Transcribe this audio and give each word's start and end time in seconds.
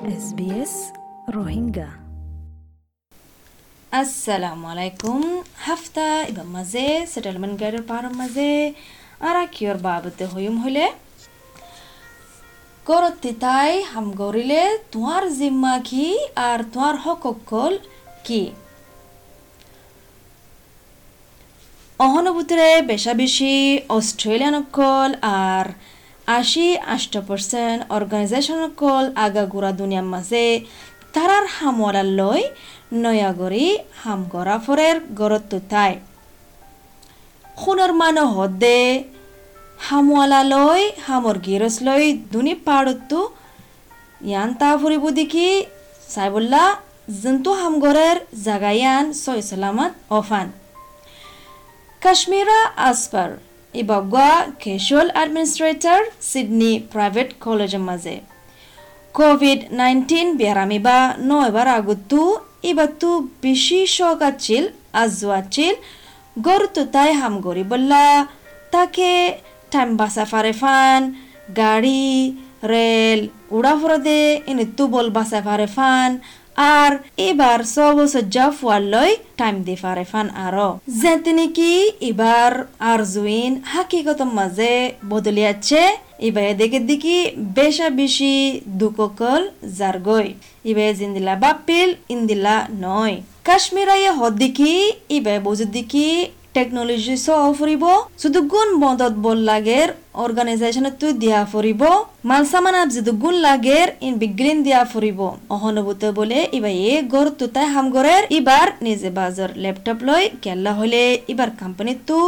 SBS 0.00 0.74
Rohingya 1.28 1.88
আসসালামু 3.92 4.64
আলাইকুম 4.66 5.20
হাফতা 5.64 6.08
ইবা 6.22 6.44
মাঝে 6.54 6.86
সেটেলমেন্ট 7.12 7.54
গাইডের 7.60 7.82
পাহাড়ের 7.82 8.14
মাঝে 8.16 8.50
আরা 9.20 9.42
কিয়র 9.46 9.78
বাবতে 9.78 10.24
হইম 10.26 10.54
হইলে 10.64 10.84
করতি 12.86 13.30
তাই 13.40 13.72
হাম 13.82 14.06
গরিলে 14.12 14.62
তোমার 14.92 15.24
জিম্মা 15.38 15.74
কি 15.88 16.06
আর 16.48 16.58
তোমার 16.72 16.94
হকল 16.96 17.72
কি 18.24 18.42
অহনুভূতিরে 22.00 22.70
বেশা 22.82 23.12
বেশি 23.14 23.52
অস্ট্রেলিয়ান 23.88 24.54
অকল 24.54 25.10
আর 25.42 25.66
আশী 26.36 26.68
আষ্ট 26.94 27.14
পার্সেন্ট 27.28 27.80
অর্গানাইজেশন 27.96 28.60
অকল 28.68 29.04
আগা 29.24 29.44
গুড়া 29.52 29.70
দুনিয়ার 29.80 30.06
মাঝে। 30.14 30.44
তারার 31.14 31.44
হামলার 31.56 32.08
লই 32.18 32.40
নয়াগরি 33.02 33.66
হাম 34.00 34.20
গরাফরের 34.32 34.96
গরত্ব 35.20 35.52
তাই। 35.72 35.92
খুনৰ 37.60 37.92
মানুহ 38.02 38.28
হদে। 38.38 38.80
হামৱালা 39.88 40.40
লৈ 40.54 40.82
হামৰ 41.06 41.36
গিৰচ 41.46 41.76
লৈ 41.86 42.04
দুনি 42.32 42.54
পাৰতো 42.66 43.20
ইয়ান 44.28 44.48
তা 44.60 44.70
ফুৰিব 44.80 45.04
দেখি 45.20 45.48
চাইবল্লা 46.14 46.64
যোনটো 47.22 47.50
হামগৰেৰ 47.60 48.16
জাগায়ান 48.46 49.04
ছয় 49.22 49.42
চলামত 49.48 49.92
অফান। 50.18 50.46
কাশ্মীৰা 52.02 52.58
আসপাৰ 52.88 53.30
ইবাগুৱা 53.74 54.30
কেজুৱেল 54.62 55.08
এডমিনিষ্ট্ৰেটৰ 55.22 56.00
ছিডনী 56.30 56.72
প্ৰাইভেট 56.92 57.28
কলেজৰ 57.44 57.82
মাজে 57.88 58.16
কোভিড 59.14 59.60
নাইন্টিন 59.80 60.28
বেৰামি 60.40 60.78
বা 60.86 60.98
নয়বার 61.28 61.68
আগতো 61.78 62.22
ইবাতো 62.70 63.10
বেশি 63.42 63.80
শখ 63.96 64.18
আছিল 64.30 64.64
আজুয়াছিল 65.02 65.74
গরুতো 66.46 66.82
তাই 66.94 67.10
হাম 67.20 67.34
গরি 67.46 67.64
বললা। 67.72 68.04
তাকে 68.72 69.10
টাইম 69.72 69.90
বাসা 70.00 70.24
ফারে 70.30 70.52
ফান, 70.60 71.00
গাড়ি, 71.60 72.04
রেল 72.72 73.20
উড়া 73.56 73.74
ফরদে 73.80 74.20
এনে 74.50 74.64
তুবল 74.76 75.06
বাসা 75.16 75.40
ফারে 75.46 75.68
ফান 75.76 76.10
আর 76.56 76.92
এবার 77.16 77.58
সব 77.74 77.96
সজ্জা 78.14 78.46
ফুয়ার 78.58 78.82
লই 78.92 79.10
টাইম 79.36 79.56
দি 79.66 79.76
ফারে 79.82 80.04
ফান 80.04 80.26
আরও। 80.46 80.70
যেতে 81.00 81.32
নাকি 81.32 81.72
এবার 82.10 82.50
আর 82.90 83.00
জুইন 83.14 83.52
হাকিকত 83.72 84.20
মাঝে 84.38 84.74
বদলি 85.10 85.30
বদলিয়াচ্ছে 85.30 85.82
এবার 86.28 86.56
দেখে 86.60 86.80
দেখি 86.90 87.18
বেশা 87.58 87.88
বেশি 87.90 88.34
দুককল 88.80 89.42
জারগই। 89.78 90.28
এবার 90.70 90.90
জিন্দিলা 91.00 91.34
বাপিল 91.44 91.88
ইন্দিলা 92.14 92.56
নয়। 92.86 93.16
কাশ্মীরাইয়ে 93.44 94.10
হদ 94.18 94.32
দেখি 94.44 94.74
এবার 95.16 95.38
বুঝে 95.40 95.66
দেখি 95.76 96.08
টেকনলজি 96.54 97.16
সহ 97.26 97.42
ফুরিব। 97.58 97.84
শুধু 98.22 98.40
গুণ 98.52 98.68
বন্ধত 98.82 99.14
বল 99.24 99.38
লাগের 99.50 99.88
অর্গানাইজেশনত 100.14 100.94
তুই 101.00 101.12
দিয়া 101.22 101.40
ফুরিব 101.52 101.82
মাল 102.24 102.42
সামানাত 102.52 102.88
যদি 102.96 103.12
গুণ 103.22 103.34
লাগের 103.46 103.88
ইন 104.06 104.14
বিগ্রিন 104.22 104.58
দিয়া 104.66 104.82
ফুরিব 104.92 105.20
অহনুভূত 105.54 106.02
বলে 106.18 106.38
ইবা 106.58 106.70
এ 106.86 106.94
গর 107.12 107.26
তুতাই 107.38 107.68
হামগরের 107.74 108.22
ইবার 108.38 108.68
নিজে 108.86 109.08
বাজার 109.18 109.50
ল্যাপটপ 109.62 109.98
লই 110.08 110.24
কেল্লা 110.42 110.72
হলে 110.78 111.02
ইবার 111.32 111.50
কোম্পানি 111.60 111.92
তু 112.08 112.18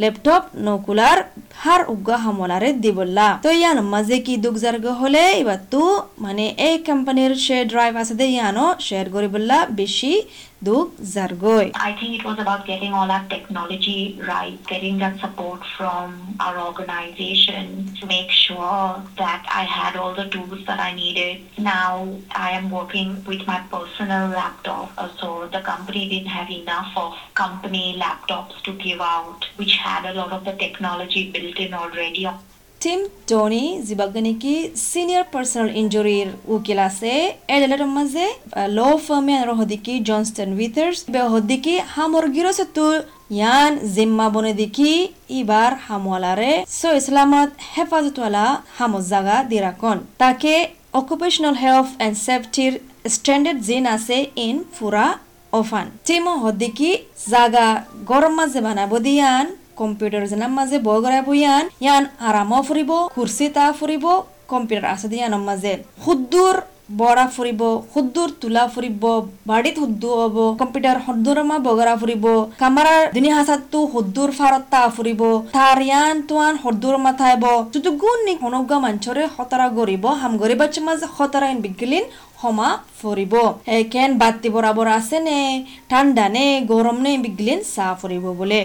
ল্যাপটপ 0.00 0.42
নকুলার 0.66 1.18
হার 1.62 1.82
উগা 1.94 2.16
হামলারে 2.24 2.70
দিবল্লা 2.84 3.28
তো 3.44 3.50
ইয়ান 3.52 3.78
মাঝে 3.92 4.16
কি 4.26 4.34
দুঃখ 4.44 4.56
জার্গ 4.64 4.84
হলে 5.02 5.22
ইবার 5.42 5.60
তু 5.72 5.82
মানে 6.24 6.44
এই 6.66 6.76
কোম্পানির 6.88 7.32
শেয়ার 7.46 7.64
ড্রাইভ 7.72 7.92
আছে 8.02 8.14
দে 8.20 8.26
ইয়ানো 8.28 8.66
শেয়ার 8.88 9.06
করিবল্লা 9.14 9.58
বেশি 9.80 10.12
দুঃখ 10.66 10.88
জার্গই 11.14 11.66
I 11.88 11.92
think 11.98 12.12
it 12.18 12.24
was 12.24 12.38
about 12.44 12.62
getting 12.66 12.92
all 12.94 13.08
our 13.10 13.24
technology 13.34 14.02
right, 14.32 14.58
getting 14.66 14.94
that 15.02 15.14
support 15.24 15.60
from 15.76 16.06
our 16.46 16.56
organization 17.31 17.93
to 17.95 18.05
make 18.07 18.31
sure 18.31 19.01
that 19.17 19.45
I 19.49 19.63
had 19.63 19.95
all 19.95 20.13
the 20.13 20.25
tools 20.25 20.65
that 20.65 20.79
I 20.79 20.93
needed. 20.93 21.41
Now 21.57 22.19
I 22.31 22.51
am 22.51 22.69
working 22.69 23.23
with 23.25 23.45
my 23.47 23.59
personal 23.71 24.29
laptop, 24.29 24.91
uh, 24.97 25.09
so 25.19 25.47
the 25.51 25.61
company 25.61 26.09
didn't 26.09 26.27
have 26.29 26.49
enough 26.51 26.91
of 26.95 27.13
company 27.33 27.97
laptops 27.99 28.61
to 28.63 28.73
give 28.73 29.01
out, 29.01 29.45
which 29.57 29.73
had 29.73 30.05
a 30.05 30.13
lot 30.13 30.31
of 30.31 30.45
the 30.45 30.53
technology 30.53 31.31
built 31.31 31.57
in 31.59 31.73
already. 31.73 32.27
Team 32.81 33.01
Tony 33.29 33.65
যিবাগে 33.87 34.21
নেকি 34.27 34.55
senior 34.91 35.25
personal 35.33 35.69
ইঞ্জুরির 35.81 36.29
উকিল 36.55 36.79
আছে 36.87 37.11
এডেলের 37.55 37.83
মাঝে 37.97 38.25
ল 38.77 38.79
ফার্মে 39.05 39.33
আর 39.41 39.49
হদিকি 39.59 39.93
Johnston 40.09 40.49
উইথার্স 40.59 40.99
বে 41.13 41.21
হদিকি 41.33 41.73
হামর 41.95 42.25
গিরসতু 42.35 42.85
ইয়ান 43.36 43.72
জিম্মা 43.94 44.26
বনে 44.34 44.52
দেখি 44.62 44.92
ইবার 45.40 45.72
হামওয়ালারে 45.86 46.52
so 46.78 46.88
ইসলামত 47.00 47.50
হেফাজতওয়ালা 47.72 48.46
হামজ 48.78 49.04
জাগা 49.12 49.36
দিরাকন। 49.50 49.98
তাকে 50.22 50.54
অকুপেশনাল 51.00 51.56
হেলথ 51.62 51.88
এন্ড 52.04 52.16
সেফটির 52.26 52.72
স্ট্যান্ডার্ড 53.14 53.60
জিন 53.68 53.84
আছে 53.96 54.16
ইন 54.46 54.56
ফুরা 54.76 55.06
অফান 55.60 55.86
টিমো 56.06 56.34
হদিকি 56.42 56.90
জাগা 57.32 57.68
গরম 58.10 58.32
মাঝে 58.38 58.60
বানাবো 58.66 58.96
দিয়ান 59.06 59.46
কম্পিউটার 59.80 60.24
জানার 60.30 60.52
মাঝে 60.58 60.76
বই 60.86 60.98
গড়াই 61.04 61.22
বইয়ান 61.28 61.64
ইয়ান 61.84 62.04
আরামও 62.28 62.60
ফুরিব, 62.68 62.90
কুর্সি 63.16 63.46
তা 63.56 63.64
ফুরিব, 63.78 64.04
কম্পিউটার 64.52 64.90
আছে 64.94 65.06
দিয়ানোর 65.12 65.44
মাঝে। 65.48 65.72
সুদূর 66.04 66.56
বৰা 66.88 67.24
ফুৰিব 67.34 67.60
সুদূৰ 67.92 68.30
তোলা 68.40 68.62
ফুৰিব 68.74 69.04
বাৰীত 69.50 69.76
সুদু 69.82 70.08
হ'ব 70.20 70.36
কম্পিউটাৰ 70.60 70.98
সদূৰ 71.06 71.38
মা 71.50 71.56
বগৰা 71.66 71.94
ফুৰিব 72.00 72.24
কামাৰাৰ 72.62 73.02
দিনী 73.14 73.30
হাচাতটো 73.36 73.78
সুদূৰ 73.92 74.30
ফাৰত 74.38 74.64
তা 74.72 74.82
ফুৰিব 74.96 75.22
তাৰ 75.54 75.78
ইয়ান 75.88 76.16
তোৱান 76.28 76.54
সদূৰ 76.64 76.96
মাথাইব 77.06 77.44
যদি 77.74 77.90
গুণ 78.02 78.18
নি 78.26 78.34
সনগা 78.42 78.76
মাঞ্চৰে 78.86 79.24
খতৰা 79.36 79.66
গৰিব 79.78 80.04
হাম 80.20 80.32
গৰিব 80.42 80.60
মাজে 80.88 81.06
খতৰা 81.16 81.46
ইন 81.52 81.58
বিগলিন 81.66 82.04
সমা 82.42 82.68
ফুৰিব। 83.00 83.34
একেন 83.80 84.10
বাতি 84.20 84.48
বৰাবৰ 84.54 84.88
আছে 84.98 85.18
নে 85.26 85.40
ঠান্ডা 85.90 86.26
নে 86.34 86.46
গৰম 86.70 86.96
নে 87.04 87.12
বিগলিন 87.24 87.60
চা 87.74 87.86
ফুৰিব 88.00 88.24
বোলে। 88.38 88.60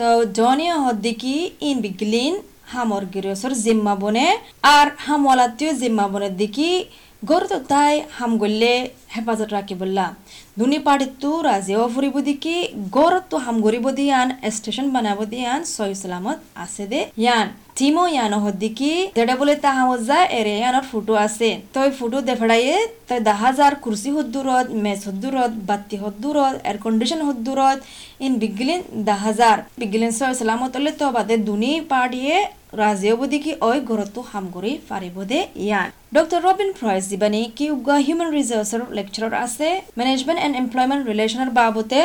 তো 0.00 0.10
জনিয়া 0.34 0.76
হদ্দিকি 0.84 1.34
ইন 1.60 1.76
বিগলিন 1.82 2.34
হামর 2.66 3.04
গিরসর 3.12 3.52
জিম্মা 3.64 3.94
বনে 3.96 4.26
আর 4.70 4.86
হামলাতীয় 5.06 5.72
জিম্মা 5.80 6.06
বনের 6.12 6.34
দিকি 6.36 6.68
হাম 8.18 8.32
গল্লে 8.42 8.72
হেফাজত 9.14 9.50
রাখিবল্লা। 9.56 10.06
দুনি 10.58 10.78
পার্টিতো 10.86 11.30
রাজিও 11.48 11.82
ফুরিব 11.94 12.16
দিকি 12.28 12.56
গরত 12.96 13.32
হাম 13.44 13.56
গরিব 13.66 13.86
দিয়ান, 13.98 14.28
স্টেশন 14.56 14.86
বানাব 14.94 15.18
দিয়ান, 15.32 15.60
সই 15.74 15.92
সালামত 16.02 16.38
আছে 16.64 16.84
দে 16.92 17.00
ইয়ান। 17.22 17.46
টিমো 17.76 18.04
ইয়ানো 18.14 18.38
হদ্দিকি 18.44 18.92
যেটা 19.16 19.34
বলে 19.40 19.54
তা 19.64 19.70
হামত 19.78 20.00
যায় 20.10 20.26
এরে 20.38 20.54
ইয়ানোর 20.60 20.86
ফুটো 20.90 21.14
আছে 21.26 21.50
তই 21.74 21.88
ফুটো 21.98 22.18
দেফড়াইয়ে, 22.28 22.76
তই 23.08 23.20
দা 23.28 23.34
হাজার 23.44 23.72
কুর্সি 23.82 24.10
হদ্দুরত 24.16 24.66
মেজ 24.84 25.00
হদ্দুরত 25.08 25.52
বাতি 25.68 25.96
হদ্দুরত 26.02 26.54
এয়ার 26.66 26.78
কন্ডিশন 26.84 27.20
হদ্দুরত 27.28 27.78
ইন 28.26 28.32
বিগলিন 28.42 28.80
দা 29.08 29.16
হাজার 29.26 29.56
বিগলিন 29.80 30.12
সই 30.18 30.32
সালামত 30.40 30.72
হলে 30.78 30.92
তো 31.00 31.06
বাদে 31.16 31.34
দুনি 31.48 31.72
পার্টিয়ে 31.90 32.36
গরতো 33.88 34.20
হাম 34.30 34.44
গরি 34.54 34.72
ফারিব 34.88 35.16
দে 35.30 35.38
ইয়ান 35.66 35.88
ডক্টর 36.16 36.40
রবিন 36.48 36.70
ফ্রয়েস 36.78 37.04
দিবানি 37.12 37.40
কি 37.56 37.64
উগা 37.76 37.96
হিউম্যান 38.06 38.30
রিসোর্সের 38.38 38.82
লেকচারার 38.96 39.34
আছে 39.44 39.68
ম্যানেজমেন্ট 39.98 40.40
এন্ড 40.44 40.54
এমপ্লয়মেন্ট 40.62 41.02
রিলেশনের 41.10 41.50
বাবতে 41.58 42.00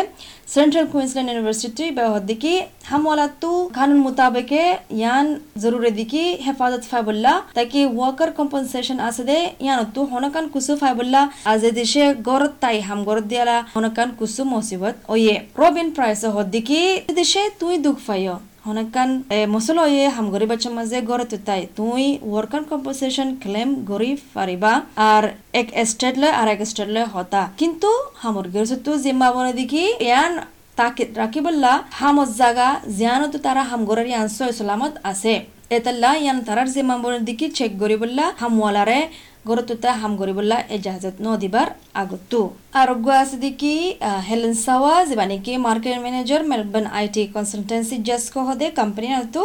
সেন্ট্রাল 0.56 0.86
কুইন্সল্যান্ড 0.94 1.30
ইউনিভার্সিটি 1.31 1.86
বেহদিকি 1.98 2.54
হামওয়ালাতু 2.90 3.51
কানুন 3.78 4.00
মুতাবেকে 4.06 4.63
ইয়ান 5.00 5.25
জরুরি 5.63 5.92
দিকি 6.00 6.24
হেফাজত 6.45 6.84
ফাইবুল্লা 6.92 7.34
তাকে 7.57 7.80
ওয়ার্কার 7.95 8.30
কম্পনসেশন 8.40 8.98
আছে 9.07 9.24
দে 9.30 9.38
ইয়ান 9.66 9.80
তু 9.95 10.01
হনকান 10.12 10.45
কুসু 10.54 10.74
ফাইবুল্লা, 10.81 11.22
আজে 11.51 11.69
দেশে 11.80 12.04
গরত 12.30 12.54
তাই 12.63 12.78
হাম 12.88 13.00
গরত 13.10 13.25
দিয়ালা, 13.31 13.57
হনকান 13.75 14.10
কুসু 14.19 14.42
মুসিবত 14.54 14.95
ওয়ে 15.13 15.36
রবিন 15.62 15.88
প্রাইস 15.95 16.22
হদিকি 16.36 16.81
দেশে 17.19 17.42
তুই 17.60 17.74
দুঃখ 17.86 17.98
ফাইয় 18.07 18.34
হনকান 18.66 19.10
মসল 19.56 19.78
ওয়ে 19.84 20.04
হাম 20.16 20.28
গরিব 20.34 20.50
বাচ্চা 20.52 20.70
মাঝে 20.78 20.98
গড়ে 21.10 21.26
তাই 21.48 21.62
তুই 21.78 22.04
ওয়ার্কার 22.24 22.64
কম্পনসেশন 22.72 23.28
ক্লেম 23.44 23.70
গরি 23.92 24.12
পারিবা 24.36 24.74
আর 25.10 25.24
এক 25.54 25.68
স্টেট 25.92 26.16
লয় 26.22 26.34
আর 26.34 26.48
এক 26.54 26.60
স্টেট 26.72 26.90
লয় 26.96 27.08
হতা 27.14 27.42
কিন্তু 27.60 27.90
হামর 28.22 28.46
গেরছে 28.54 28.78
তু 28.86 28.92
জিম্মা 29.04 29.28
বনে 29.36 29.54
দেখি 29.54 29.84
ইয়ান 30.02 30.32
তাকে 30.78 31.04
রাখিবল্লা 31.22 31.74
হামত 32.00 32.30
জাগা 32.40 32.70
জিয়ানতো 32.98 33.38
তারা 33.46 33.62
হামগরের 33.70 34.08
আনসয় 34.22 34.52
সালামত 34.52 34.94
আছে 35.12 35.34
এতাল্লা 35.70 36.12
ইয়ান 36.16 36.38
তারার 36.48 36.70
জিম্মা 36.76 36.96
বনের 37.04 37.24
দিকে 37.30 37.46
চেক 37.58 37.72
করি 37.82 37.96
বললা 38.02 38.26
হামওয়ালারে 38.42 39.00
গরতুতা 39.45 39.89
হাম 39.94 40.12
করি 40.18 40.33
বললা 40.38 40.57
এজাজত 40.75 41.15
ন 41.19 41.27
দিবার 41.42 41.68
আগতো 41.94 42.39
আরোগ্য 42.74 43.07
আছে 43.21 43.38
দেখি 43.38 43.75
হেলেন 44.27 44.53
সাওয়া 44.65 44.94
যেবানিকি 45.09 45.53
market 45.65 45.97
manager 46.03 46.42
Melbourne 46.44 46.88
IT 46.97 47.24
consultancy 47.36 47.95
just 48.07 48.27
হদে 48.47 48.68
কোম্পানি 48.80 49.07
আতো 49.15 49.44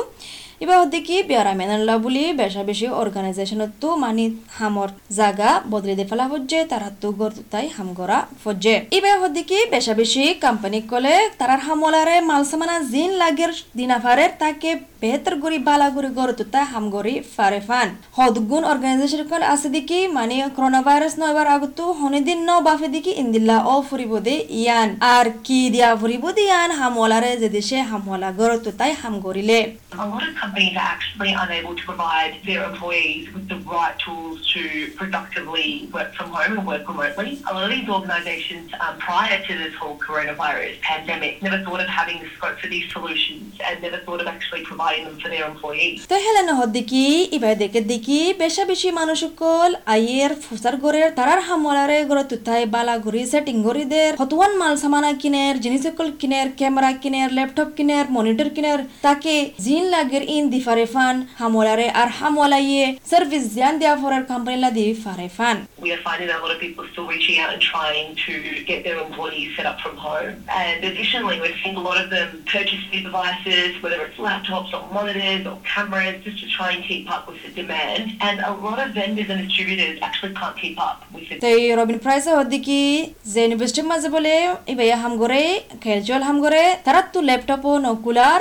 এবার 0.64 0.78
দেখি 0.90 1.16
বেয়ারা 1.22 1.52
মেনাল্লা 1.54 1.94
বুলি 1.98 2.24
বেশা 2.32 2.62
বেশি 2.62 2.86
অর্গানাইজেশনত 3.00 3.82
মানি 3.96 4.24
হামর 4.58 4.90
জাগা 5.18 5.50
বদলে 5.70 5.94
দে 5.98 6.04
ফেলা 6.10 6.26
হচ্ছে 6.32 6.58
তার 6.70 6.82
হাত 6.86 7.04
গর 7.12 7.32
তাই 7.52 7.66
হাম 7.68 7.88
গরা 7.94 8.18
ফজে 8.42 8.76
এবার 8.90 9.16
দেখি 9.38 9.58
বেশা 9.70 9.94
বেশি 9.94 10.22
কোম্পানি 10.44 10.78
কলে 10.90 11.14
তারার 11.38 11.60
হামলারে 11.66 12.16
মাল 12.20 12.42
সামানা 12.44 12.76
জিন 12.92 13.10
লাগের 13.22 13.52
দিনাফারের 13.76 14.30
তাকে 14.38 14.70
বেহতর 15.02 15.34
গরি 15.42 15.58
বালা 15.68 15.88
গরি 15.96 16.10
গর 16.18 16.30
তাই 16.52 16.64
হাম 16.72 16.84
গরি 16.94 17.14
ফারে 17.34 17.60
ফান 17.68 17.88
হদগুন 18.16 18.62
অর্গানাইজেশন 18.72 19.22
কল 19.30 19.42
আছে 19.54 19.68
দেখি 19.76 19.98
মানে 20.16 20.36
করোনা 20.56 20.80
ভাইরাস 20.88 21.14
ন 21.20 21.22
এবার 21.32 21.46
হনিদিন 22.00 22.38
ন 22.48 22.50
বাফে 22.66 22.88
দেখি 22.96 23.12
ইন্দিল্লা 23.22 23.56
ও 23.72 23.74
ফুরিব 23.88 24.12
দে 24.26 24.36
ইয়ান 24.60 24.88
আর 25.14 25.26
কি 25.46 25.60
দিয়া 25.74 25.88
ফুরিব 26.00 26.24
দে 26.36 26.42
ইয়ান 26.48 26.70
হামলারে 26.80 27.32
যে 27.42 27.48
দেশে 27.56 27.78
হামলা 27.90 28.30
গর 28.38 28.50
তাই 28.80 28.92
হাম 29.00 29.14
গরিলে 29.26 29.60
A 29.92 30.06
lot 30.06 30.22
of 30.28 30.34
companies 30.36 30.74
are 30.76 30.90
actually 30.94 31.32
unable 31.44 31.74
to 31.74 31.84
provide 31.90 32.32
their 32.48 32.62
employees 32.70 33.24
with 33.34 33.46
the 33.52 33.58
right 33.68 33.96
tools 33.98 34.36
to 34.54 34.62
productively 35.00 35.68
work 35.92 36.10
from 36.14 36.28
home 36.30 36.52
and 36.56 36.64
work 36.66 36.84
remotely. 36.86 37.30
A 37.48 37.52
lot 37.54 37.64
of 37.66 37.70
these 37.70 37.90
organisations, 37.90 38.66
um, 38.82 38.94
prior 39.00 39.38
to 39.46 39.52
this 39.62 39.74
whole 39.80 39.96
coronavirus 39.98 40.74
pandemic, 40.82 41.32
never 41.42 41.60
thought 41.64 41.82
of 41.86 41.90
having 41.90 42.18
the 42.22 42.30
scope 42.36 42.56
for 42.62 42.68
these 42.68 42.86
solutions 42.92 43.48
and 43.66 43.74
never 43.82 43.98
thought 43.98 44.20
of 44.22 44.28
actually 44.28 44.62
providing 44.64 44.89
them 44.98 45.14
for 45.22 45.28
their 45.34 45.46
employees. 45.52 45.98
তো 46.10 46.16
Helen 46.24 46.48
হদ্দিকি 46.60 47.04
ইবাই 47.36 47.54
দেখে 47.62 47.80
দেখি 47.92 48.20
বেশা 48.42 48.64
বেশি 48.70 48.88
মানুষ 49.00 49.18
সকল 49.24 49.68
আইয়ের 49.94 50.32
ফুসার 50.44 50.74
গরের 50.84 51.08
তারার 51.18 51.40
হামলারে 51.48 51.98
গড়ে 52.10 52.24
তুতাই 52.30 52.62
বালা 52.74 52.94
ঘুরি 53.04 53.22
সেটিং 53.32 53.56
ঘুরি 53.66 53.84
দের 53.92 54.12
মাল 54.60 54.74
সামানা 54.82 55.10
কিনের 55.22 55.54
জিনিস 55.64 55.82
সকল 55.88 56.06
কিনের 56.20 56.48
ক্যামেরা 56.58 56.90
কিনের 57.02 57.28
ল্যাপটপ 57.38 57.68
কিনের 57.78 58.06
মনিটর 58.16 58.48
কিনের 58.56 58.80
তাকে 59.06 59.34
জিন 59.64 59.84
লাগের 59.94 60.22
ইন 60.36 60.44
দি 60.52 60.60
ফারে 60.66 60.86
ফান 60.94 61.16
হামলারে 61.40 61.86
আর 62.00 62.08
হামলাইয়ে 62.18 62.84
সার্ভিস 63.10 63.44
জিয়ান 63.54 63.74
দেয়া 63.80 63.94
ফরার 64.02 64.24
কোম্পানি 64.30 64.56
লা 64.64 64.70
দি 64.76 64.84
ফারে 65.04 65.28
ফান 65.38 65.56
We 65.82 65.90
are 65.92 66.02
finding 66.08 66.28
that 66.30 66.38
a 66.40 66.42
lot 66.42 66.52
of 66.56 66.60
people 66.60 66.82
still 66.92 67.08
reaching 67.14 67.36
out 67.42 67.50
and 67.54 67.62
trying 67.74 68.08
to 68.26 68.34
get 68.70 68.78
their 68.86 68.98
employees 69.00 69.48
set 69.56 69.66
up 69.70 69.78
from 69.80 69.94
home. 69.98 70.30
And 70.62 70.78
additionally, 70.84 71.36
we're 71.42 71.58
seeing 71.62 71.76
a 71.76 71.80
lot 71.80 71.98
of 72.02 72.08
them 72.10 72.28
purchase 72.46 72.82
new 72.92 73.02
devices, 73.02 73.70
whether 73.82 73.98
it's 74.06 74.18
laptops 74.18 74.70
or 74.74 74.79
monitors 74.96 75.42
or 75.50 75.56
cameras, 75.72 76.16
just 76.24 76.38
to 76.42 76.46
try 76.56 76.68
and 76.74 76.82
keep 76.88 77.04
up 77.14 77.22
with 77.28 77.40
the 77.44 77.50
demand. 77.58 78.02
And 78.26 78.36
a 78.50 78.52
lot 78.64 78.78
of 78.84 78.88
vendors 78.98 79.28
and 79.32 79.40
distributors 79.44 79.96
actually 80.06 80.34
can't 80.40 80.56
keep 80.62 80.76
up 80.88 80.98
with 81.14 81.26
the 81.28 81.34
তাই 81.44 81.58
Robin 81.80 81.98
price 82.04 82.24
হদ্দিকি 82.38 82.80
যে 83.32 83.40
ইউনিভার্সিটির 83.44 83.86
মাঝে 83.92 84.08
বলে 84.16 84.34
ইবাইয়া 84.74 84.96
হাম 85.02 85.12
গরে 85.22 85.42
খেলচল 85.84 86.22
হাম 86.28 86.36
গরে 86.44 86.64
তারা 86.86 87.00
তো 87.14 87.18
ল্যাপটপ 87.28 87.62
ও 87.70 87.72
নকুলার 87.86 88.40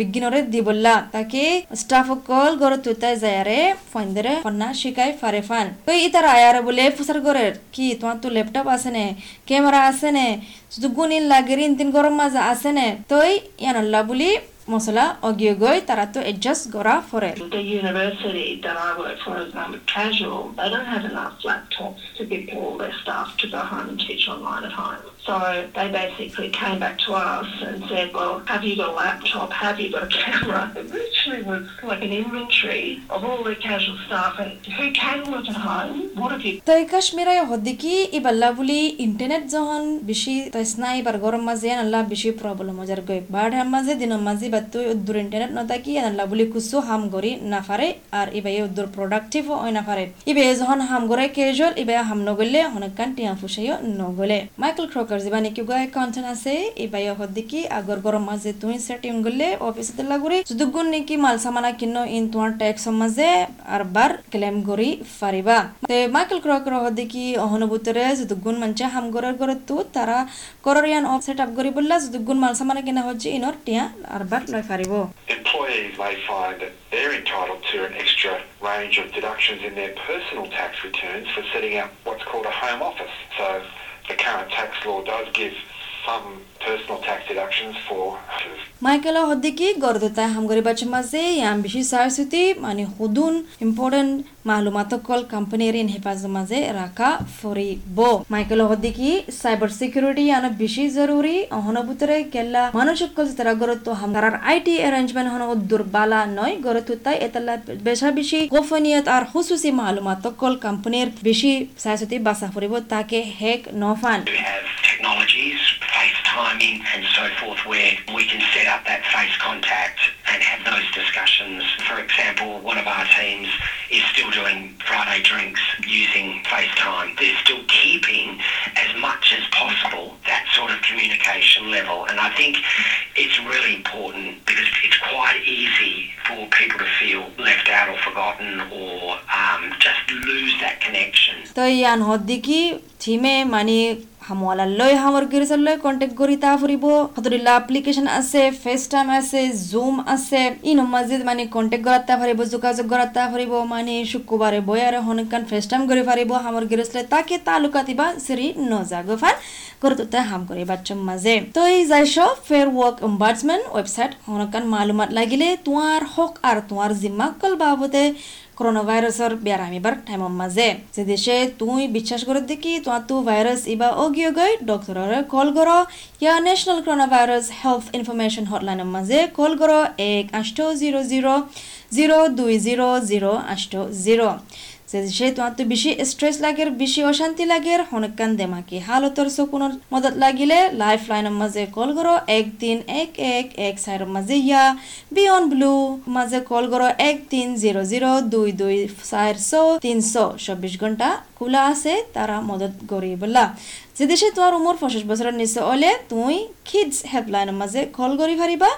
বিজ্ঞানরে 0.00 0.40
দি 0.52 0.60
বললা। 0.68 0.94
তাকে 1.14 1.42
স্টাফ 1.80 2.08
কল 2.28 2.52
গর 2.62 2.72
তুতাই 2.84 3.14
যায়ারে 3.22 3.58
ফন্দরে 3.92 4.34
ফন্না 4.46 4.68
শিকাই 4.80 5.10
ফারে 5.20 5.42
ফান। 5.48 5.66
তো 5.86 5.90
ই 6.04 6.06
তারা 6.14 6.28
আয়ারে 6.38 6.60
বলে 6.68 6.84
ফুসার 6.96 7.18
গরের 7.26 7.52
কি 7.74 7.86
তোমার 8.00 8.16
তো 8.22 8.28
ল্যাপটপ 8.36 8.66
আছে 8.74 8.90
নে 8.96 9.04
ক্যামেরা 9.48 9.80
আছে 9.90 10.08
নে 10.16 10.26
শুধু 10.72 10.88
গুণিন 10.96 11.24
লাগের 11.32 11.58
তিন 11.78 11.88
গরম 11.96 12.14
মাঝে 12.20 12.40
আছে 12.52 12.70
নে। 12.78 12.86
তই 13.10 13.30
ইয়ানল্লা 13.62 14.00
বলি 14.10 14.30
মশলা 14.71 15.05
অগিয়ে 15.29 15.53
গই 15.63 15.77
তারা 15.89 16.05
তো 16.13 16.19
এডজাস্ট 16.31 16.65
করা 16.75 16.93
ফরে 17.09 17.31
The 17.59 17.65
university 17.81 18.49
that 18.65 18.77
I 18.87 18.89
work 19.01 19.17
for 19.23 19.35
is 19.45 19.51
um, 19.63 19.73
casual. 19.95 20.41
They 20.57 20.69
don't 20.73 20.89
have 20.95 21.05
enough 21.11 21.35
laptops 21.49 22.03
to 22.17 22.21
give 22.31 22.43
all 22.57 22.73
their 22.81 22.95
staff 23.01 23.27
to 23.41 23.45
go 23.55 23.61
home 23.71 23.87
and 23.91 23.99
teach 24.05 24.23
online 24.33 24.63
at 24.69 24.75
home. 24.81 25.03
So 25.27 25.35
they 25.77 25.87
basically 26.01 26.49
came 26.61 26.77
back 26.85 26.95
to 27.05 27.09
us 27.13 27.49
and 27.67 27.77
said, 27.91 28.07
well, 28.17 28.33
have 28.51 28.63
you 28.67 28.75
got 28.81 28.89
a 28.93 28.97
laptop? 29.03 29.49
Have 29.65 29.77
you 29.81 29.89
got 29.95 30.03
a 30.09 30.11
camera? 30.23 30.61
Literally 31.24 31.44
was 31.44 31.68
like 31.84 32.02
an 32.02 32.12
inventory 32.12 33.00
of 33.08 33.24
all 33.24 33.44
their 33.44 33.54
casual 33.56 33.96
staff, 34.06 34.40
and 34.40 34.66
who 34.66 34.90
can 34.92 35.18
work 35.30 35.48
at 35.48 35.56
home? 35.56 36.10
What 36.20 36.32
have 36.32 36.44
you 36.46 36.54
তাই 36.68 36.82
কাশ্মীরে 36.92 37.34
হদ্দিকি 37.50 37.94
ইবাল্লা 38.18 38.48
বুলি 38.58 38.80
internet 39.06 39.44
যখন 39.54 39.82
বেশি 40.10 40.34
তসনা 40.54 40.88
এবার 41.00 41.16
গরম 41.24 41.42
মাঝে 41.50 41.70
আল্লাহ 41.82 42.00
বেশি 42.12 42.28
problem 42.40 42.74
মজার 42.80 43.00
গই 43.08 43.20
বাড় 43.34 43.52
হাম 43.58 43.68
মাঝে 43.74 43.92
দিন 44.00 44.12
মাঝে 44.28 44.46
বা 44.54 44.60
তুই 44.72 44.84
উদ্দুর 44.94 45.16
ইন্টারনেট 45.24 45.52
নতাকি 45.58 45.92
আল্লাহ 46.10 46.24
বুলি 46.32 46.44
কুসু 46.52 46.76
হাম 46.88 47.02
গরি 47.14 47.32
না 47.52 47.60
পারে 47.68 47.88
আর 48.18 48.26
ইবাই 48.38 48.56
উদ্দুর 48.66 48.88
প্রোডাক্টিভ 48.96 49.42
হয় 49.62 49.74
না 49.78 49.82
পারে 49.88 50.04
ইবে 50.30 50.42
যখন 50.60 50.80
হাম 50.90 51.02
গরে 51.10 51.24
কেজুয়াল 51.36 51.74
ইবে 51.82 51.94
হাম 52.08 52.20
নগলে, 52.28 52.60
হনকান 52.74 53.08
টিয়া 53.16 53.32
ফুসাইও 53.40 53.76
নগলে। 54.00 54.38
মাইকেল 54.62 54.86
ক্রকার 54.92 55.18
যিবা 55.24 55.38
নাকি 55.44 55.62
গায় 55.70 55.86
কন্টেন্ট 55.96 56.26
আছে 56.34 56.52
ইবাই 56.84 57.04
হদ্দিকি 57.20 57.60
আগর 57.78 57.98
গরম 58.06 58.22
মাঝে 58.30 58.50
তুই 58.62 58.74
সেটিং 58.86 59.14
গলে 59.26 59.48
অফিসে 59.68 59.92
দিলা 59.98 60.16
গুরি 60.22 60.38
যদি 60.50 60.64
গুণ 60.74 60.86
নাকি 60.94 61.11
মাল 61.22 61.36
সামানা 61.44 61.70
কিন্ন 61.80 61.96
ইন 62.16 62.24
তোমার 62.32 62.52
ট্যাক্স 62.60 62.84
মাঝে 63.00 63.30
আর 63.74 63.82
বার 63.96 64.12
ক্লেম 64.32 64.56
গরি 64.68 64.90
ফারিবা 65.18 65.58
তে 65.90 65.98
মাইকেল 66.14 66.38
ক্রকার 66.44 66.74
হদ্দিকি 66.84 67.24
অহনুভূতরে 67.46 68.04
যদি 68.20 68.34
গুণ 68.44 68.56
মানছে 68.62 68.84
হাম 68.94 69.06
গরের 69.14 69.34
গরে 69.40 69.54
তু 69.68 69.76
তারা 69.94 70.18
করর 70.66 70.86
ইয়ান 70.90 71.04
অফ 71.12 71.20
সেট 71.26 71.38
আপ 71.44 71.50
গরি 71.58 71.70
বললা 71.78 71.96
যদি 72.04 72.18
গুণ 72.26 72.38
মাল 72.42 72.54
সামানা 72.60 72.80
কিনা 72.86 73.02
হচ্ছে 73.08 73.28
ইনর 73.38 73.56
টিয়া 73.64 73.84
আর 74.14 74.22
বার 74.30 74.42
লয় 74.52 74.64
ফারিব 74.70 74.92
Employees 75.38 75.92
may 75.98 76.14
find 76.30 76.56
that 76.62 76.74
they're 76.92 77.14
entitled 77.14 77.62
to 77.72 77.76
an 77.88 77.94
extra 77.94 78.32
range 78.62 78.96
of 78.98 79.06
deductions 79.12 79.60
in 79.68 79.72
their 79.74 79.92
personal 80.08 80.46
tax 80.48 80.70
returns 80.88 81.26
for 81.34 81.42
setting 81.52 81.74
up 81.82 81.90
what's 82.06 82.24
called 82.24 82.46
a 82.46 82.56
home 82.62 82.82
office. 82.82 83.14
So 83.38 83.46
the 84.08 84.16
current 84.16 84.48
tax 84.50 84.70
law 84.86 85.00
does 85.04 85.26
give 85.32 85.54
Michael 88.84 89.16
হদ্দিকি 89.30 89.66
গর্দতা 89.84 90.24
হামগরি 90.34 90.62
বাচ্চা 90.66 90.86
মাঝে 90.94 91.22
ইয়াম 91.38 91.58
বেশি 91.64 91.82
সারসুতি 91.92 92.42
মানে 92.64 92.82
হুদুন 92.94 93.34
important 93.66 94.12
মালুমাত 94.48 94.92
কল 95.08 95.20
কোম্পানির 95.34 95.74
ইন 95.80 95.88
হেফাজত 95.94 96.26
মাঝে 96.36 96.58
রাখা 96.80 97.10
ফরিব। 97.38 97.98
মাইকেল 98.32 98.60
হদ্দিকি 98.70 99.10
সাইবার 99.40 99.70
সিকিউরিটি 99.78 100.22
ইয়ান 100.28 100.44
বেশি 100.62 100.84
জরুরি 100.96 101.36
অহনভূতরে 101.58 102.16
কেল্লা 102.34 102.62
মানুষ 102.78 102.98
কল 103.16 103.26
তারা 103.38 103.52
গরত 103.62 103.86
হামগারার 104.00 104.36
আইটি 104.50 104.74
অ্যারেঞ্জমেন্ট 104.82 105.28
হন 105.32 105.42
উদ্দুর 105.54 105.82
বালা 105.94 106.20
নয় 106.38 106.54
গরত 106.66 106.88
তাই 107.04 107.16
এতাল্লা 107.26 107.54
বেশা 107.88 108.08
বেশি 108.18 108.38
গোপনীয়ত 108.54 109.06
আর 109.16 109.22
হুসুসি 109.32 109.70
মালুমাত 109.80 110.24
কল 110.40 110.54
কোম্পানির 110.66 111.08
বেশি 111.28 111.52
সারসুতি 111.82 112.16
বাসা 112.26 112.48
ফরিব 112.54 112.74
তাকে 112.92 113.18
হেক 113.40 113.60
নফান। 113.82 114.20
Technologies, 114.24 114.71
timing 116.52 116.82
and 116.94 117.04
so 117.14 117.28
forth 117.40 117.58
where 117.66 117.96
we 118.14 118.24
can 118.26 118.40
set 118.52 118.66
up 118.66 118.84
that 118.84 119.02
face 119.12 119.36
contact 119.38 120.00
and 120.32 120.42
have 120.42 120.64
those 120.64 120.84
discussions. 120.92 121.62
For 121.88 121.98
example, 122.00 122.60
one 122.60 122.78
of 122.78 122.86
our 122.86 123.04
teams 123.18 123.48
is 123.90 124.02
still 124.12 124.30
doing 124.30 124.74
Friday 124.86 125.22
drinks 125.22 125.60
using 125.86 126.42
FaceTime. 126.44 127.18
They're 127.18 127.36
still 127.44 127.64
keeping 127.68 128.40
as 128.76 129.00
much 129.00 129.32
as 129.32 129.46
possible 129.50 130.16
that 130.26 130.46
sort 130.54 130.70
of 130.70 130.80
communication 130.82 131.70
level. 131.70 132.06
And 132.06 132.20
I 132.20 132.34
think 132.34 132.56
it's 133.16 133.38
really 133.44 133.76
important 133.76 134.44
because 134.46 134.66
it's 134.84 134.98
quite 134.98 135.42
easy 135.44 136.12
for 136.26 136.46
people 136.48 136.78
to 136.78 136.88
feel 136.98 137.28
left 137.38 137.68
out 137.68 137.88
or 137.88 137.98
forgotten 137.98 138.60
or 138.72 139.18
um, 139.32 139.72
just 139.78 140.00
lose 140.24 140.54
that 140.60 140.80
connection. 140.80 141.46
লই 144.80 144.94
হামর 145.02 145.24
গিরিসর 145.32 145.60
লই 145.66 145.76
contact 145.86 146.14
করি 146.20 146.36
তা 146.44 146.50
ফুরিব। 146.60 146.84
হতরিল্লা 147.16 147.52
application 147.56 148.06
আছে 148.18 148.42
face 148.62 148.82
time 148.92 149.08
আছে 149.18 149.40
Zoom 149.70 149.94
আছে। 150.14 150.42
ইন 150.70 150.78
মসজিদ 150.92 151.20
মানে 151.28 151.42
কন্টেক্ট 151.56 151.84
করাতে 151.88 152.14
পারিব 152.20 152.40
যোগাযোগ 152.54 152.86
করাতে 152.92 153.20
পারিব 153.32 153.52
মানে 153.74 153.94
শুক্রবারে 154.12 154.60
বয়ারে 154.68 154.98
হনকান 155.06 155.42
ফেস 155.50 155.64
টাইম 155.70 155.82
করে 155.90 156.02
পারিব 156.08 156.30
হামর 156.44 156.64
গিরিসলে 156.70 157.02
তাকে 157.12 157.34
তালুকাতিবা 157.46 158.06
সিরি 158.24 158.46
নজাগো 158.70 159.16
ফান 159.22 159.34
করতে 159.82 160.18
হাম 160.28 160.42
করে 160.48 160.62
বাচ্চম 160.70 160.98
মাঝে 161.08 161.34
তো 161.56 161.60
এই 161.74 161.82
যাইছ 161.92 162.16
ফেয়ার 162.46 162.68
ওয়ার্ক 162.76 162.96
অম্বার্সমেন্ট 163.08 163.64
ওয়েবসাইট 163.74 164.12
হনকান 164.26 164.64
মালুমাত 164.74 165.10
লাগিলে 165.18 165.48
তোমার 165.66 166.00
হক 166.14 166.32
আর 166.48 166.56
তোমার 166.70 166.90
জিম্মা 167.02 167.26
কল 167.40 167.52
বাবদে 167.62 168.04
করোনা 168.56 168.82
ব্যারাম 168.82 169.32
বেড়ামিবার 169.44 169.94
টাইমর 170.06 170.32
মাঝে 170.40 170.68
যে 170.94 171.02
দেশে 171.04 171.36
তুই 171.58 171.82
বিশ্বাস 171.88 172.22
করে 172.24 172.40
দেখি 172.42 172.72
তোমার 172.84 173.02
তো 173.08 173.14
ভাইরাস 173.22 173.62
ইবা 173.66 173.88
অগিয়ে 174.04 174.30
গই 174.30 174.52
ডক্টরের 174.70 175.12
কল 175.24 175.48
কর 175.50 175.68
ইয়া 176.22 176.34
national 176.38 176.78
corona 176.84 177.06
virus 177.06 177.46
health 177.60 177.84
information 177.94 178.44
হটলাইনের 178.50 178.90
মাঝে 178.96 179.18
কল 179.38 179.52
কর 179.60 179.70
এক 180.12 180.26
আষ্ট 180.40 180.58
জিরো 180.80 181.00
জিরো 181.12 181.34
জিরো 181.92 182.18
দুই 182.30 182.54
জিরো 182.58 182.88
জিরো 183.02 183.32
আষ্ট 183.52 183.72
জিরো 184.04 184.28
যে 185.18 185.26
তোমার 185.36 185.52
তো 185.58 185.62
বেশি 185.72 185.90
স্ট্রেস 186.10 186.36
লাগে, 186.44 186.64
বেশি 186.82 187.00
অশান্তি 187.10 187.44
লাগে, 187.52 187.72
হনকান 187.90 188.30
দেমাকি। 188.40 188.76
হালতর 188.88 189.28
সকুনের 189.36 189.72
মদত 189.92 190.14
লাগিলে 190.24 190.58
লাইফ 190.82 191.02
লাইনের 191.10 191.36
মাঝে 191.40 191.62
কল 191.76 191.90
করো 191.98 192.14
এক 192.38 192.46
তিন 192.60 192.76
এক 193.02 193.10
এক 193.36 193.46
এক 193.68 193.74
সাইডের 193.84 194.10
মাঝে 194.14 194.36
ইয়া। 194.48 194.64
বিয়ন 195.14 195.42
ব্লু 195.52 195.72
মাঝে 196.16 196.38
কল 196.50 196.64
করো 196.72 196.86
এক 197.10 197.16
তিন 197.32 197.48
জিরো 197.62 197.82
জিরো 197.92 198.10
দুই 198.32 198.48
দুই 198.60 198.76
চারশো 199.10 199.62
তিনশো। 199.84 200.24
চব্বিশ 200.46 200.74
ঘণ্টা 200.82 201.08
খোলা 201.42 201.62
আছে, 201.72 201.92
তারা 202.16 202.36
মদত 202.50 202.74
করি 202.92 203.10
বললা 203.22 203.44
যে 203.98 204.04
দেশে 204.12 204.26
তোমার 204.36 204.52
উমর 204.58 204.76
পঁচিশ 204.82 205.02
বছরের 205.10 205.36
নিচে 205.40 205.60
হলে 205.70 205.90
তুই 206.12 206.34
কিডস 206.68 206.98
হেল্পলাইনের 207.12 207.56
মাঝে 207.62 207.80
কল 207.98 208.12
করি 208.20 208.34
পারিবা 208.42 208.70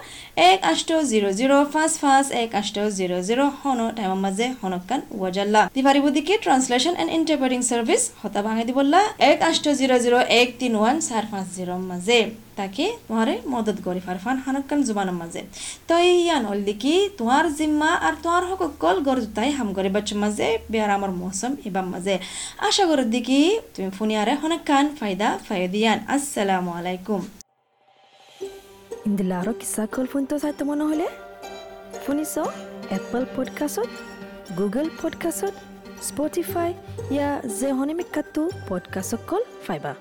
এক 0.52 0.58
আষ্ট 0.72 0.88
জিরো 1.12 1.28
জিরো 1.40 1.56
পাঁচ 1.74 1.92
পাঁচ, 2.02 2.26
এক 2.42 2.50
আষ্ট 2.60 2.76
জিরো 2.98 3.16
জিরো 3.28 3.44
হন 3.60 3.78
টাইমের 3.96 4.20
মাঝে 4.26 4.46
হনকান 4.60 5.00
ওয়াজাল্লা 5.20 5.62
দি 5.74 5.80
পারিব 5.86 6.04
দিকে 6.16 6.34
ট্রান্সলেশন 6.44 6.94
এন্ড 7.00 7.10
ইন্টারপ্রেটিং 7.18 7.60
সার্ভিস 7.70 8.02
হতা 8.20 8.40
ভাঙে 8.46 8.64
দিবল্লা 8.68 9.00
এক 9.30 9.38
আষ্ট 9.50 9.64
জিরো 9.80 9.96
জিরো 10.04 10.18
এক 10.40 10.48
তিন 10.60 10.72
ওয়ান 10.80 10.96
চার 11.08 11.24
পাঁচ 11.32 11.46
জিরোর 11.56 11.82
মাঝে 11.90 12.18
তাকে 12.58 12.84
তোমাৰে 13.06 13.34
মদত 13.52 13.78
কৰি 13.86 14.00
ফাৰফান 14.06 14.36
হানকান 14.44 14.64
হানুকান 14.64 14.78
জুবানৰ 14.88 15.16
মাজে। 15.20 15.40
তই 15.88 16.06
ইয়ান 16.24 16.42
হ'ল 16.48 16.60
দেখি 16.70 16.94
তোমাৰ 17.18 17.44
জিম্মা 17.58 17.90
আৰু 18.06 18.16
তোমাৰ 18.24 18.42
সকল 18.50 18.94
গড় 19.06 19.20
জোতাই 19.24 19.50
হাম 19.58 19.68
কৰে 19.76 19.90
বাচ্চাৰ 19.96 20.18
মাজে 20.24 20.48
বেয়াৰামৰ 20.72 21.10
মৌচম 21.20 21.52
এবাৰ 21.68 21.86
মাজে। 21.92 22.14
আশা 22.68 22.84
কৰোঁ 22.90 23.06
দেখি 23.16 23.40
তুমি 23.74 23.90
ফোনিয়াৰে 23.98 24.34
হনকান 24.42 24.84
ফাইদা 24.98 25.28
ফাইদিয়ান। 25.48 25.98
আচালাম 26.14 26.66
আলাইকুম। 26.78 27.22
ইন্দিলা 29.08 29.36
আৰু 29.42 29.52
কিছা 29.60 29.82
কল 29.94 30.06
ফোনটো 30.12 30.34
চাই 30.42 30.52
তোমাৰ 30.60 30.76
নহ'লে 30.80 31.08
শুনিছ 32.04 32.34
এপল 32.96 33.22
পডকাষ্টত 33.36 33.90
গুগল 34.58 34.86
পডকাষ্টত 35.00 35.54
স্পটিফাই 36.08 36.70
ইয়াৰ 37.14 37.36
জেহনিমিকাটো 37.60 38.42
পডকাষ্টক 38.68 39.20
কল 39.30 39.42
পাইবা। 39.66 39.92